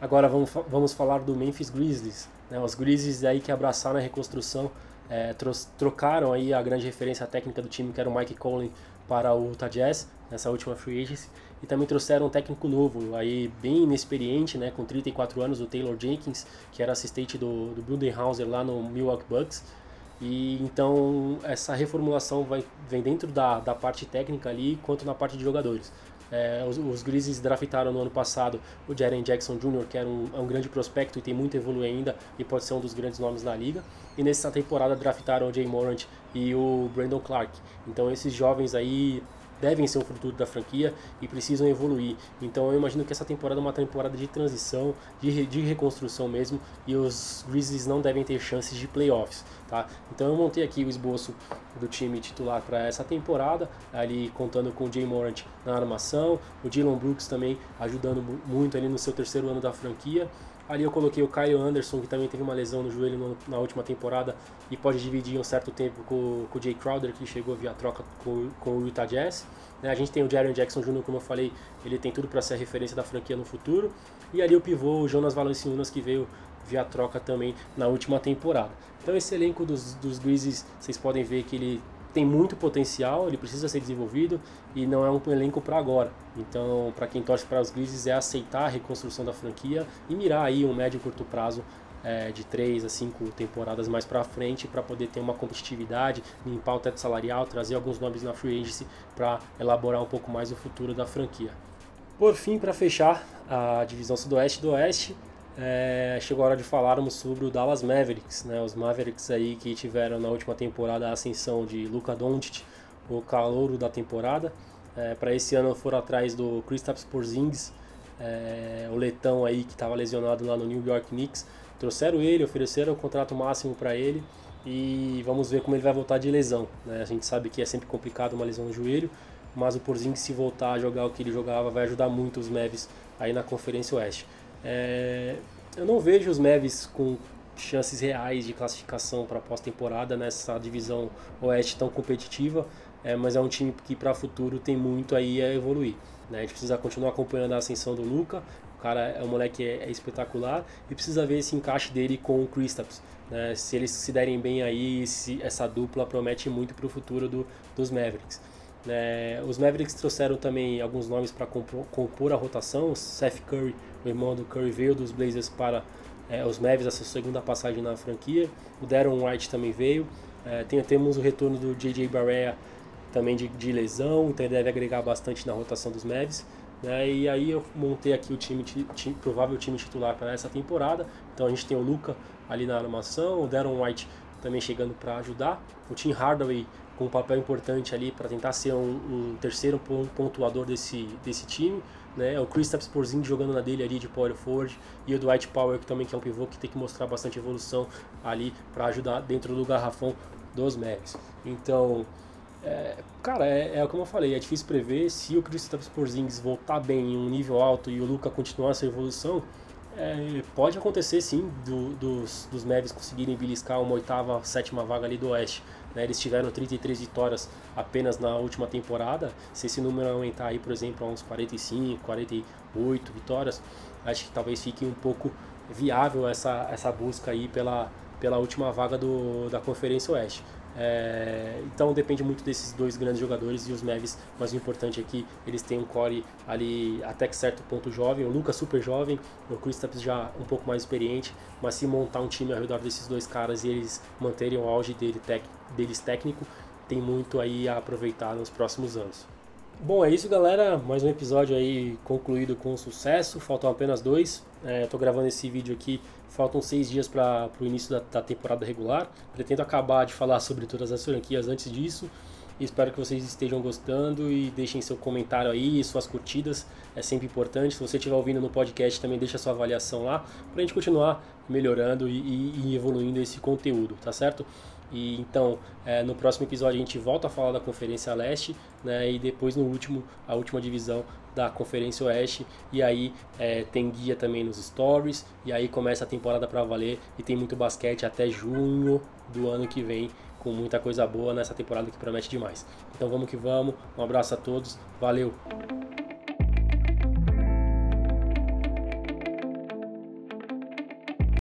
Agora 0.00 0.28
vamos, 0.28 0.50
vamos 0.68 0.92
falar 0.92 1.20
do 1.20 1.36
Memphis 1.36 1.70
Grizzlies, 1.70 2.28
né, 2.50 2.58
os 2.58 2.74
Grizzlies 2.74 3.22
aí 3.22 3.38
que 3.40 3.52
abraçaram 3.52 4.00
a 4.00 4.02
reconstrução, 4.02 4.68
é, 5.08 5.32
trocaram 5.78 6.32
aí 6.32 6.52
a 6.52 6.60
grande 6.60 6.86
referência 6.86 7.24
técnica 7.24 7.62
do 7.62 7.68
time 7.68 7.92
que 7.92 8.00
era 8.00 8.10
o 8.10 8.14
Mike 8.16 8.34
Conley 8.34 8.72
para 9.06 9.32
o 9.32 9.50
Utah 9.50 9.68
Jazz 9.68 10.08
nessa 10.28 10.50
última 10.50 10.74
free 10.74 11.04
agency 11.04 11.28
e 11.62 11.66
também 11.66 11.86
trouxeram 11.86 12.26
um 12.26 12.30
técnico 12.30 12.66
novo, 12.68 13.14
aí 13.14 13.50
bem 13.60 13.82
inexperiente, 13.82 14.56
né, 14.56 14.72
com 14.74 14.84
34 14.84 15.42
anos, 15.42 15.60
o 15.60 15.66
Taylor 15.66 15.96
Jenkins, 15.98 16.46
que 16.72 16.82
era 16.82 16.92
assistente 16.92 17.36
do, 17.36 17.74
do 17.74 17.82
Budenhauser 17.82 18.48
lá 18.48 18.64
no 18.64 18.82
Milwaukee 18.82 19.26
Bucks. 19.28 19.64
E 20.20 20.62
então 20.62 21.38
essa 21.42 21.74
reformulação 21.74 22.44
vai, 22.44 22.62
vem 22.88 23.00
dentro 23.00 23.28
da, 23.28 23.58
da 23.58 23.74
parte 23.74 24.04
técnica 24.04 24.50
ali, 24.50 24.78
quanto 24.82 25.04
na 25.04 25.14
parte 25.14 25.36
de 25.36 25.42
jogadores. 25.42 25.90
É, 26.30 26.64
os, 26.68 26.78
os 26.78 27.02
Grizzlies 27.02 27.40
draftaram 27.40 27.92
no 27.92 28.00
ano 28.02 28.10
passado 28.10 28.60
o 28.88 28.96
Jaren 28.96 29.22
Jackson 29.22 29.56
Jr., 29.56 29.84
que 29.88 29.98
era 29.98 30.06
um, 30.06 30.28
é 30.32 30.38
um 30.38 30.46
grande 30.46 30.68
prospecto 30.68 31.18
e 31.18 31.22
tem 31.22 31.34
muito 31.34 31.56
a 31.56 31.60
evoluir 31.60 31.86
ainda 31.86 32.14
e 32.38 32.44
pode 32.44 32.64
ser 32.64 32.74
um 32.74 32.80
dos 32.80 32.94
grandes 32.94 33.18
nomes 33.18 33.42
da 33.42 33.54
liga. 33.56 33.82
E 34.16 34.22
nessa 34.22 34.50
temporada 34.50 34.94
draftaram 34.94 35.48
o 35.48 35.52
Jay 35.52 35.66
Morant 35.66 36.04
e 36.34 36.54
o 36.54 36.88
Brandon 36.94 37.18
Clark. 37.18 37.50
Então 37.88 38.10
esses 38.10 38.32
jovens 38.32 38.74
aí 38.74 39.22
devem 39.60 39.86
ser 39.86 39.98
o 39.98 40.04
futuro 40.04 40.34
da 40.34 40.46
franquia 40.46 40.94
e 41.20 41.28
precisam 41.28 41.66
evoluir. 41.66 42.16
Então 42.40 42.70
eu 42.70 42.78
imagino 42.78 43.04
que 43.04 43.12
essa 43.12 43.24
temporada 43.24 43.60
é 43.60 43.62
uma 43.62 43.72
temporada 43.72 44.16
de 44.16 44.26
transição, 44.26 44.94
de, 45.20 45.46
de 45.46 45.60
reconstrução 45.60 46.28
mesmo, 46.28 46.60
e 46.86 46.96
os 46.96 47.44
Grizzlies 47.48 47.86
não 47.86 48.00
devem 48.00 48.24
ter 48.24 48.40
chances 48.40 48.76
de 48.76 48.86
playoffs. 48.88 49.44
Tá? 49.68 49.86
Então 50.12 50.28
eu 50.28 50.36
montei 50.36 50.64
aqui 50.64 50.84
o 50.84 50.88
esboço 50.88 51.34
do 51.78 51.86
time 51.86 52.18
titular 52.20 52.60
para 52.62 52.86
essa 52.86 53.04
temporada, 53.04 53.70
ali 53.92 54.30
contando 54.34 54.72
com 54.72 54.84
o 54.84 54.92
Jay 54.92 55.06
Morant 55.06 55.42
na 55.64 55.74
armação, 55.74 56.38
o 56.64 56.68
Dylan 56.68 56.96
Brooks 56.96 57.26
também 57.26 57.58
ajudando 57.78 58.22
muito 58.46 58.76
ali 58.76 58.88
no 58.88 58.98
seu 58.98 59.12
terceiro 59.12 59.48
ano 59.48 59.60
da 59.60 59.72
franquia, 59.72 60.28
Ali 60.70 60.84
eu 60.84 60.90
coloquei 60.92 61.20
o 61.20 61.26
Kyle 61.26 61.56
Anderson, 61.56 62.00
que 62.00 62.06
também 62.06 62.28
teve 62.28 62.44
uma 62.44 62.54
lesão 62.54 62.80
no 62.80 62.92
joelho 62.92 63.18
no, 63.18 63.36
na 63.48 63.58
última 63.58 63.82
temporada 63.82 64.36
e 64.70 64.76
pode 64.76 65.02
dividir 65.02 65.36
um 65.36 65.42
certo 65.42 65.72
tempo 65.72 66.00
com, 66.04 66.46
com 66.48 66.58
o 66.60 66.62
Jay 66.62 66.74
Crowder, 66.74 67.12
que 67.12 67.26
chegou 67.26 67.56
via 67.56 67.74
troca 67.74 68.04
com, 68.22 68.48
com 68.60 68.78
o 68.78 68.86
Utah 68.86 69.04
Jazz. 69.04 69.44
Né? 69.82 69.90
A 69.90 69.96
gente 69.96 70.12
tem 70.12 70.22
o 70.22 70.30
Jaron 70.30 70.52
Jackson 70.52 70.80
Jr., 70.80 71.02
como 71.02 71.16
eu 71.16 71.20
falei, 71.20 71.52
ele 71.84 71.98
tem 71.98 72.12
tudo 72.12 72.28
para 72.28 72.40
ser 72.40 72.54
a 72.54 72.56
referência 72.56 72.94
da 72.94 73.02
franquia 73.02 73.36
no 73.36 73.44
futuro. 73.44 73.90
E 74.32 74.40
ali 74.40 74.54
o 74.54 74.60
pivô, 74.60 75.00
o 75.00 75.08
Jonas 75.08 75.34
Valanciunas, 75.34 75.90
que 75.90 76.00
veio 76.00 76.28
via 76.64 76.84
troca 76.84 77.18
também 77.18 77.52
na 77.76 77.88
última 77.88 78.20
temporada. 78.20 78.70
Então 79.02 79.16
esse 79.16 79.34
elenco 79.34 79.66
dos, 79.66 79.94
dos 79.94 80.20
Grizzlies, 80.20 80.64
vocês 80.78 80.96
podem 80.96 81.24
ver 81.24 81.42
que 81.42 81.56
ele 81.56 81.82
tem 82.12 82.24
muito 82.24 82.56
potencial, 82.56 83.28
ele 83.28 83.36
precisa 83.36 83.68
ser 83.68 83.80
desenvolvido 83.80 84.40
e 84.74 84.86
não 84.86 85.04
é 85.04 85.10
um 85.10 85.20
elenco 85.26 85.60
para 85.60 85.78
agora. 85.78 86.12
Então, 86.36 86.92
para 86.96 87.06
quem 87.06 87.22
torce 87.22 87.44
para 87.46 87.60
os 87.60 87.70
Grizzlies 87.70 88.06
é 88.06 88.12
aceitar 88.12 88.64
a 88.64 88.68
reconstrução 88.68 89.24
da 89.24 89.32
franquia 89.32 89.86
e 90.08 90.14
mirar 90.14 90.44
aí 90.44 90.64
um 90.64 90.74
médio 90.74 90.98
e 90.98 91.00
curto 91.00 91.24
prazo 91.24 91.62
é, 92.02 92.30
de 92.32 92.44
3 92.44 92.84
a 92.84 92.88
5 92.88 93.24
temporadas 93.32 93.86
mais 93.86 94.04
para 94.04 94.24
frente 94.24 94.66
para 94.66 94.82
poder 94.82 95.08
ter 95.08 95.20
uma 95.20 95.34
competitividade, 95.34 96.22
limpar 96.46 96.76
o 96.76 96.80
teto 96.80 96.98
salarial, 96.98 97.46
trazer 97.46 97.74
alguns 97.74 97.98
nomes 97.98 98.22
na 98.22 98.32
free 98.32 98.60
agency 98.60 98.86
para 99.14 99.38
elaborar 99.58 100.02
um 100.02 100.06
pouco 100.06 100.30
mais 100.30 100.50
o 100.50 100.56
futuro 100.56 100.94
da 100.94 101.06
franquia. 101.06 101.50
Por 102.18 102.34
fim, 102.34 102.58
para 102.58 102.72
fechar 102.72 103.24
a 103.48 103.84
divisão 103.84 104.16
sudoeste 104.16 104.60
do 104.60 104.70
oeste, 104.72 105.16
é, 105.62 106.18
chegou 106.22 106.44
a 106.44 106.48
hora 106.48 106.56
de 106.56 106.62
falarmos 106.62 107.14
sobre 107.14 107.44
o 107.44 107.50
Dallas 107.50 107.82
Mavericks, 107.82 108.44
né? 108.44 108.62
Os 108.62 108.74
Mavericks 108.74 109.30
aí 109.30 109.56
que 109.56 109.74
tiveram 109.74 110.18
na 110.18 110.28
última 110.28 110.54
temporada 110.54 111.08
a 111.08 111.12
ascensão 111.12 111.66
de 111.66 111.86
Luka 111.86 112.16
Doncic, 112.16 112.62
o 113.10 113.20
calouro 113.20 113.76
da 113.76 113.88
temporada. 113.88 114.52
É, 114.96 115.14
Para 115.14 115.34
esse 115.34 115.54
ano 115.54 115.74
foram 115.74 115.98
atrás 115.98 116.34
do 116.34 116.64
Kristaps 116.66 117.04
Porzingis, 117.04 117.72
é, 118.18 118.88
o 118.90 118.96
letão 118.96 119.44
aí 119.44 119.64
que 119.64 119.72
estava 119.72 119.94
lesionado 119.94 120.46
lá 120.46 120.56
no 120.56 120.64
New 120.64 120.82
York 120.86 121.08
Knicks. 121.08 121.46
Trouxeram 121.78 122.22
ele, 122.22 122.42
ofereceram 122.42 122.94
o 122.94 122.96
contrato 122.96 123.34
máximo 123.34 123.74
para 123.74 123.94
ele 123.94 124.22
e 124.64 125.22
vamos 125.26 125.50
ver 125.50 125.60
como 125.62 125.76
ele 125.76 125.82
vai 125.82 125.92
voltar 125.92 126.16
de 126.16 126.30
lesão. 126.30 126.68
Né? 126.86 127.02
A 127.02 127.04
gente 127.04 127.26
sabe 127.26 127.50
que 127.50 127.60
é 127.60 127.66
sempre 127.66 127.86
complicado 127.86 128.32
uma 128.32 128.46
lesão 128.46 128.64
no 128.64 128.72
joelho, 128.72 129.10
mas 129.54 129.76
o 129.76 129.80
Porzingis 129.80 130.20
se 130.20 130.32
voltar 130.32 130.72
a 130.72 130.78
jogar 130.78 131.04
o 131.04 131.10
que 131.10 131.22
ele 131.22 131.32
jogava 131.32 131.70
vai 131.70 131.84
ajudar 131.84 132.08
muito 132.08 132.40
os 132.40 132.48
Mavs 132.48 132.88
aí 133.18 133.32
na 133.32 133.42
Conferência 133.42 133.96
Oeste. 133.96 134.26
É, 134.64 135.36
eu 135.76 135.84
não 135.86 136.00
vejo 136.00 136.30
os 136.30 136.38
Mavs 136.38 136.86
com 136.86 137.16
chances 137.56 138.00
reais 138.00 138.46
de 138.46 138.52
classificação 138.52 139.26
para 139.26 139.38
pós-temporada 139.38 140.16
nessa 140.16 140.58
divisão 140.58 141.10
oeste 141.40 141.76
tão 141.76 141.88
competitiva, 141.88 142.66
é, 143.04 143.16
mas 143.16 143.36
é 143.36 143.40
um 143.40 143.48
time 143.48 143.74
que 143.84 143.94
para 143.94 144.12
o 144.12 144.14
futuro 144.14 144.58
tem 144.58 144.76
muito 144.76 145.14
aí 145.14 145.42
a 145.42 145.54
evoluir. 145.54 145.94
Né? 146.30 146.38
A 146.38 146.40
gente 146.42 146.50
precisa 146.50 146.78
continuar 146.78 147.10
acompanhando 147.10 147.52
a 147.52 147.58
ascensão 147.58 147.94
do 147.94 148.02
Luca, 148.02 148.42
o 148.78 148.82
cara 148.82 149.00
é 149.00 149.22
um 149.22 149.28
moleque 149.28 149.62
é, 149.62 149.84
é 149.84 149.90
espetacular 149.90 150.64
e 150.90 150.94
precisa 150.94 151.26
ver 151.26 151.38
esse 151.38 151.54
encaixe 151.54 151.92
dele 151.92 152.16
com 152.16 152.42
o 152.42 152.46
Kristaps. 152.46 153.02
Né? 153.30 153.54
Se 153.54 153.76
eles 153.76 153.90
se 153.90 154.10
derem 154.10 154.40
bem 154.40 154.62
aí, 154.62 155.06
se, 155.06 155.40
essa 155.42 155.66
dupla 155.66 156.06
promete 156.06 156.48
muito 156.48 156.74
para 156.74 156.86
o 156.86 156.88
futuro 156.88 157.28
do, 157.28 157.46
dos 157.76 157.90
Mavericks. 157.90 158.40
É, 158.88 159.42
os 159.46 159.58
Mavericks 159.58 159.94
trouxeram 159.94 160.36
também 160.36 160.80
alguns 160.80 161.08
nomes 161.08 161.30
para 161.30 161.46
compor, 161.46 161.84
compor, 161.90 162.32
a 162.32 162.36
rotação. 162.36 162.92
O 162.92 162.96
Seth 162.96 163.40
Curry, 163.46 163.74
o 164.04 164.08
irmão 164.08 164.34
do 164.34 164.44
Curry, 164.44 164.70
veio 164.70 164.94
dos 164.94 165.12
Blazers 165.12 165.48
para 165.48 165.82
é, 166.28 166.44
os 166.44 166.58
Mavericks, 166.58 166.86
essa 166.86 167.04
sua 167.04 167.42
passagem 167.42 167.82
na 167.82 167.96
franquia. 167.96 168.48
O 168.80 168.86
Darren 168.86 169.24
White 169.24 169.50
também 169.50 169.72
veio. 169.72 170.06
É, 170.46 170.64
tem, 170.64 170.80
temos 170.82 171.16
o 171.16 171.20
retorno 171.20 171.58
do 171.58 171.74
J.J. 171.74 172.08
Barrea 172.08 172.56
também 173.12 173.36
de, 173.36 173.48
de, 173.48 173.72
lesão, 173.72 174.30
então 174.30 174.46
ele 174.46 174.54
deve 174.54 174.68
agregar 174.68 175.02
bastante 175.02 175.46
na 175.46 175.52
rotação 175.52 175.90
dos 175.90 176.04
Mavericks. 176.04 176.46
Né? 176.82 177.10
E 177.10 177.28
aí 177.28 177.50
eu 177.50 177.62
montei 177.74 178.12
aqui 178.12 178.32
o 178.32 178.36
time, 178.36 178.62
time, 178.62 179.14
provável 179.20 179.58
time 179.58 179.76
titular 179.76 180.14
para 180.14 180.32
essa 180.32 180.48
temporada. 180.48 181.06
Então 181.34 181.46
a 181.46 181.50
gente 181.50 181.66
tem 181.66 181.76
o 181.76 181.80
Luca 181.80 182.16
ali 182.48 182.66
na 182.66 182.76
armação, 182.76 183.42
o 183.42 183.46
Darren 183.46 183.80
White 183.80 184.08
também 184.40 184.60
chegando 184.60 184.94
para 184.94 185.16
ajudar, 185.18 185.62
o 185.90 185.94
Tim 185.94 186.12
Hardaway 186.12 186.66
com 187.00 187.06
um 187.06 187.08
papel 187.08 187.38
importante 187.38 187.94
ali 187.94 188.12
para 188.12 188.28
tentar 188.28 188.52
ser 188.52 188.74
um, 188.74 188.76
um, 189.32 189.36
terceiro 189.40 189.80
pontuador 190.14 190.66
desse, 190.66 191.08
desse 191.24 191.46
time. 191.46 191.82
Né? 192.14 192.38
O 192.38 192.44
Kristaps 192.44 192.86
Porzingis 192.86 193.26
jogando 193.26 193.54
na 193.54 193.62
dele 193.62 193.82
ali 193.82 193.98
de 193.98 194.06
power 194.06 194.34
forward 194.34 194.78
e 195.06 195.14
o 195.14 195.18
Dwight 195.18 195.48
Powell 195.48 195.78
que 195.78 195.86
também 195.86 196.06
que 196.06 196.14
é 196.14 196.18
um 196.18 196.20
pivô 196.20 196.46
que 196.46 196.58
tem 196.58 196.68
que 196.68 196.76
mostrar 196.76 197.06
bastante 197.06 197.38
evolução 197.38 197.86
ali 198.22 198.52
para 198.74 198.84
ajudar 198.86 199.20
dentro 199.20 199.54
do 199.54 199.64
garrafão 199.64 200.14
dos 200.54 200.76
Mavs. 200.76 201.16
Então, 201.42 202.04
é, 202.62 202.96
cara, 203.22 203.46
é, 203.46 203.78
é 203.78 203.86
como 203.86 204.02
eu 204.02 204.06
falei, 204.06 204.34
é 204.34 204.38
difícil 204.38 204.66
prever 204.66 205.10
se 205.10 205.38
o 205.38 205.42
Kristaps 205.42 205.88
Porzingis 205.88 206.38
voltar 206.38 206.80
bem 206.80 207.14
em 207.14 207.16
um 207.16 207.30
nível 207.30 207.62
alto 207.62 207.90
e 207.90 207.98
o 207.98 208.04
Luca 208.04 208.28
continuar 208.28 208.72
essa 208.72 208.84
evolução. 208.84 209.42
É, 209.96 210.42
pode 210.54 210.76
acontecer 210.76 211.20
sim 211.22 211.50
do, 211.64 211.94
dos, 211.94 212.46
dos 212.52 212.62
Mavs 212.62 212.92
conseguirem 212.92 213.36
beliscar 213.36 213.80
uma 213.80 213.94
oitava, 213.94 214.44
sétima 214.44 214.84
vaga 214.84 215.06
ali 215.06 215.16
do 215.16 215.30
Oeste. 215.30 215.62
Né? 215.94 216.04
Eles 216.04 216.18
tiveram 216.18 216.50
33 216.50 217.00
vitórias 217.00 217.48
apenas 217.76 218.18
na 218.18 218.36
última 218.36 218.66
temporada. 218.66 219.32
Se 219.52 219.66
esse 219.66 219.80
número 219.80 220.08
aumentar 220.08 220.46
aí, 220.46 220.58
por 220.58 220.72
exemplo, 220.72 221.06
a 221.06 221.10
uns 221.10 221.22
45, 221.22 222.02
48 222.04 223.12
vitórias, 223.12 223.62
acho 224.04 224.24
que 224.26 224.30
talvez 224.30 224.62
fique 224.62 224.84
um 224.84 224.94
pouco 224.94 225.30
viável 225.70 226.28
essa, 226.28 226.68
essa 226.70 226.90
busca 226.90 227.30
aí 227.30 227.48
pela, 227.48 227.90
pela 228.18 228.38
última 228.38 228.72
vaga 228.72 228.98
do, 228.98 229.48
da 229.50 229.60
Conferência 229.60 230.12
Oeste. 230.14 230.44
É, 230.76 231.60
então 231.66 231.92
depende 231.92 232.22
muito 232.22 232.44
desses 232.44 232.72
dois 232.72 232.96
grandes 232.96 233.20
jogadores 233.20 233.68
e 233.68 233.72
os 233.72 233.82
Mavs, 233.82 234.16
mas 234.38 234.52
o 234.52 234.56
importante 234.56 235.00
é 235.00 235.02
que 235.02 235.26
eles 235.46 235.62
têm 235.62 235.78
um 235.78 235.84
core 235.84 236.24
ali 236.46 237.02
até 237.04 237.26
que 237.26 237.34
certo 237.34 237.62
ponto 237.64 237.90
jovem, 237.90 238.24
o 238.24 238.30
Lucas 238.30 238.56
super 238.56 238.80
jovem, 238.80 239.18
o 239.50 239.56
Kristaps 239.56 240.00
já 240.00 240.30
um 240.40 240.44
pouco 240.44 240.66
mais 240.66 240.82
experiente, 240.82 241.34
mas 241.60 241.74
se 241.74 241.86
montar 241.86 242.20
um 242.20 242.28
time 242.28 242.52
ao 242.52 242.60
redor 242.60 242.78
desses 242.78 243.06
dois 243.06 243.26
caras 243.26 243.64
e 243.64 243.68
eles 243.68 244.00
manterem 244.20 244.58
o 244.58 244.68
auge 244.68 244.94
dele, 244.94 245.20
tec, 245.26 245.42
deles 245.76 245.98
técnico, 245.98 246.46
tem 246.88 247.00
muito 247.00 247.40
aí 247.40 247.68
a 247.68 247.78
aproveitar 247.78 248.34
nos 248.34 248.50
próximos 248.50 248.96
anos. 248.96 249.26
Bom, 249.82 250.04
é 250.04 250.10
isso 250.10 250.28
galera, 250.28 250.76
mais 250.76 251.02
um 251.02 251.08
episódio 251.08 251.56
aí 251.56 251.98
concluído 252.04 252.54
com 252.54 252.76
sucesso, 252.76 253.40
faltam 253.40 253.70
apenas 253.70 254.02
dois, 254.02 254.44
estou 254.82 254.98
é, 254.98 255.00
gravando 255.00 255.26
esse 255.26 255.48
vídeo 255.48 255.74
aqui 255.74 256.00
Faltam 256.30 256.62
seis 256.62 256.88
dias 256.88 257.08
para 257.08 257.50
o 257.60 257.66
início 257.66 257.90
da, 257.90 258.00
da, 258.10 258.22
temporada 258.22 258.64
regular. 258.64 259.10
Pretendo 259.34 259.62
acabar 259.62 260.06
de 260.06 260.12
falar 260.12 260.38
sobre 260.38 260.64
todas 260.64 260.92
as 260.92 261.04
franquias 261.04 261.48
antes 261.48 261.70
disso. 261.70 262.08
Espero 262.60 262.92
que 262.92 262.98
vocês 262.98 263.24
estejam 263.24 263.60
gostando 263.60 264.30
e 264.30 264.50
deixem 264.50 264.80
seu 264.80 264.96
comentário 264.96 265.50
aí, 265.50 265.82
suas 265.82 266.06
curtidas. 266.06 266.66
É 266.94 267.02
sempre 267.02 267.26
importante. 267.26 267.74
Se 267.74 267.80
você 267.80 267.96
estiver 267.96 268.14
ouvindo 268.14 268.40
no 268.40 268.48
podcast, 268.48 269.00
também 269.00 269.18
deixa 269.18 269.38
sua 269.38 269.52
avaliação 269.52 270.04
lá 270.04 270.20
para 270.52 270.58
a 270.58 270.60
gente 270.60 270.72
continuar 270.72 271.24
melhorando 271.48 272.08
e, 272.08 272.18
e, 272.18 272.60
e 272.64 272.76
evoluindo 272.76 273.20
esse 273.20 273.40
conteúdo, 273.40 273.96
tá 274.00 274.12
certo? 274.12 274.46
E 274.90 275.20
então, 275.20 275.58
é, 275.84 276.02
no 276.02 276.14
próximo 276.14 276.46
episódio 276.46 276.76
a 276.76 276.78
gente 276.78 276.98
volta 276.98 277.26
a 277.26 277.30
falar 277.30 277.52
da 277.52 277.60
Conferência 277.60 278.12
Leste, 278.14 278.56
né? 278.84 279.10
E 279.10 279.18
depois 279.18 279.56
no 279.56 279.64
último, 279.64 280.02
a 280.26 280.34
última 280.34 280.60
divisão 280.60 281.04
da 281.34 281.48
Conferência 281.48 282.06
Oeste. 282.06 282.46
E 282.72 282.82
aí 282.82 283.12
é, 283.38 283.62
tem 283.62 283.90
guia 283.90 284.16
também 284.16 284.44
nos 284.44 284.56
stories. 284.56 285.26
E 285.44 285.52
aí 285.52 285.68
começa 285.68 286.04
a 286.04 286.06
temporada 286.06 286.46
para 286.46 286.62
valer 286.64 286.98
e 287.18 287.22
tem 287.22 287.36
muito 287.36 287.56
basquete 287.56 288.04
até 288.04 288.28
junho 288.28 289.00
do 289.32 289.48
ano 289.48 289.66
que 289.66 289.82
vem, 289.82 290.10
com 290.40 290.52
muita 290.52 290.78
coisa 290.78 291.06
boa 291.06 291.32
nessa 291.32 291.54
temporada 291.54 291.90
que 291.90 291.98
promete 291.98 292.28
demais. 292.28 292.66
Então 292.94 293.08
vamos 293.08 293.28
que 293.28 293.36
vamos. 293.36 293.74
Um 293.96 294.02
abraço 294.02 294.34
a 294.34 294.36
todos. 294.36 294.78
Valeu. 295.00 295.32